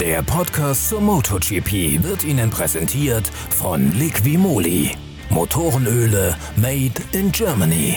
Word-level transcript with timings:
Der 0.00 0.22
Podcast 0.22 0.88
zur 0.88 1.00
MotoGP 1.00 2.02
wird 2.02 2.24
Ihnen 2.24 2.50
präsentiert 2.50 3.28
von 3.28 3.92
Liquimoli. 3.92 4.90
Motorenöle 5.30 6.36
made 6.56 7.00
in 7.12 7.30
Germany. 7.30 7.96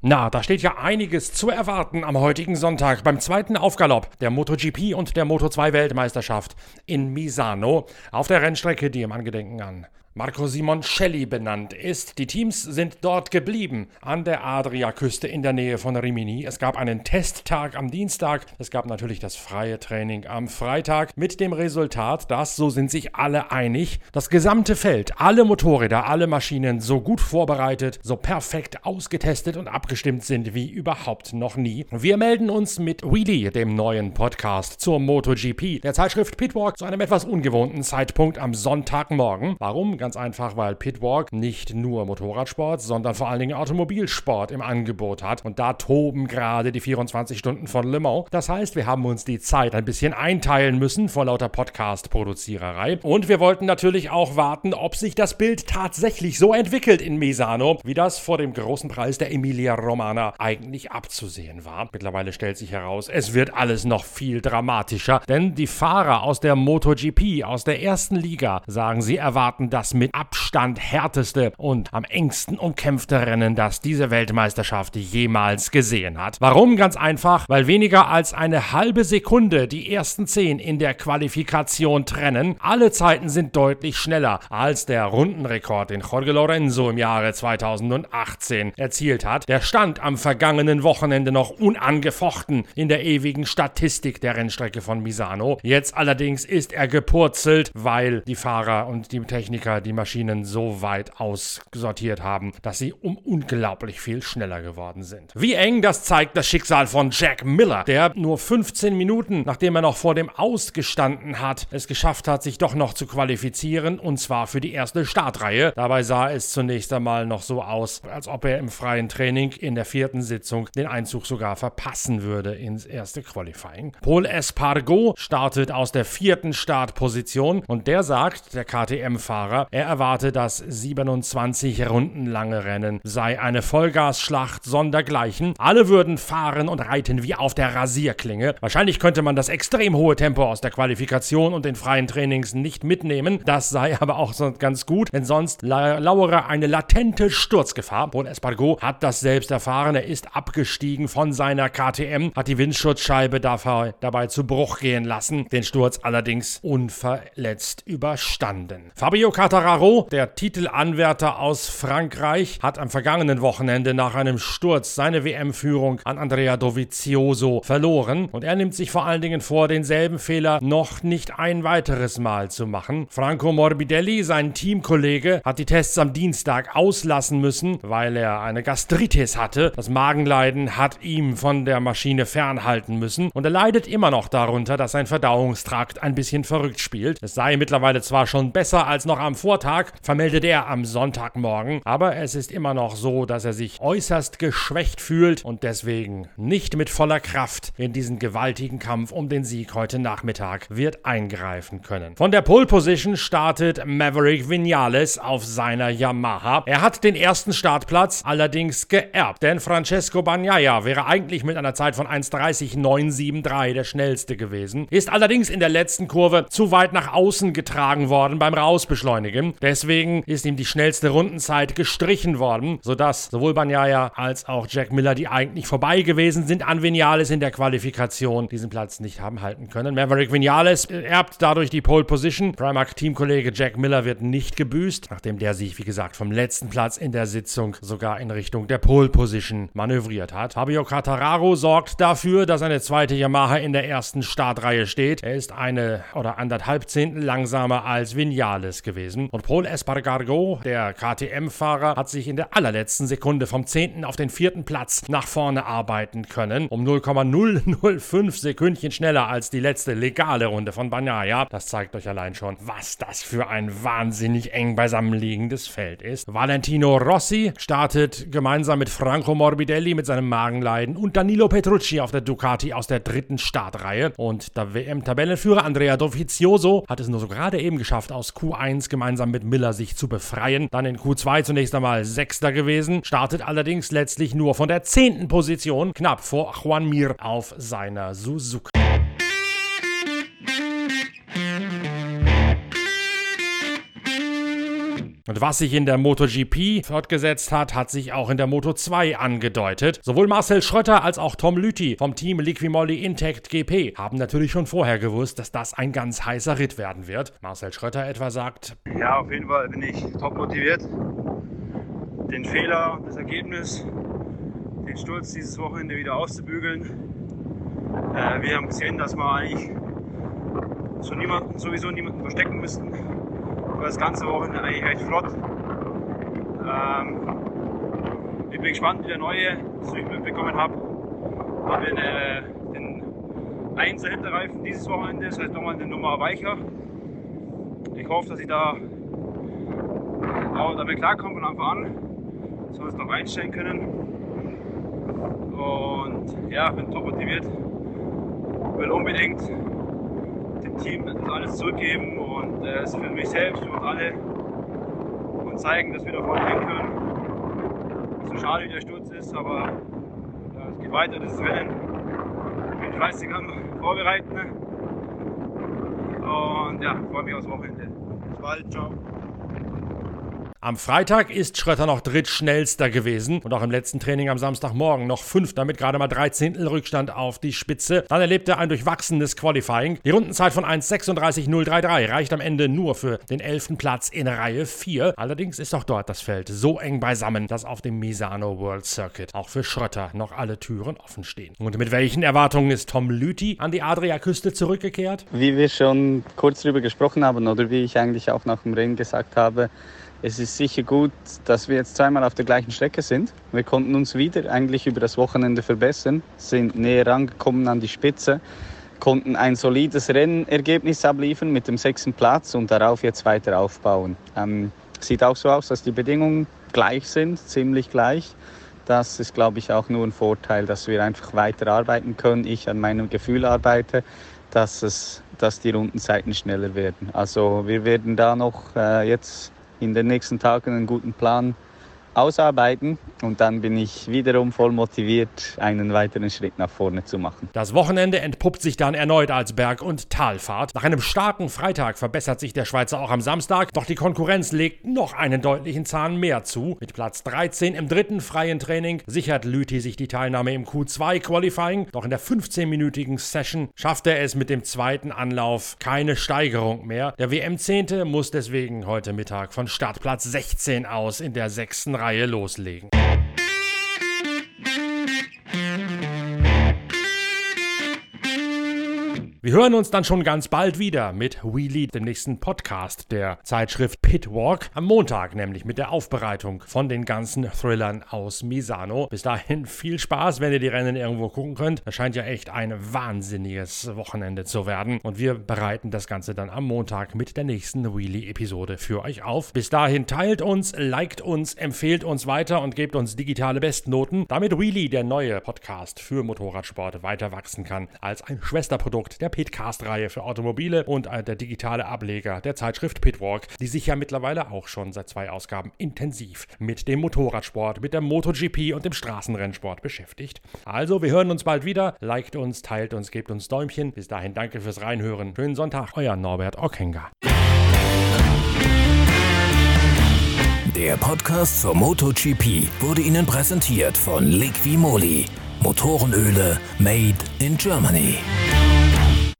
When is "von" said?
15.76-15.96, 47.66-47.90, 94.80-95.02, 106.86-107.10, 151.08-151.32, 181.38-181.64, 202.16-202.32, 211.94-212.08, 260.72-260.90, 284.54-284.68, 341.34-341.44, 380.54-380.64, 459.52-459.68, 476.66-476.88, 523.98-524.28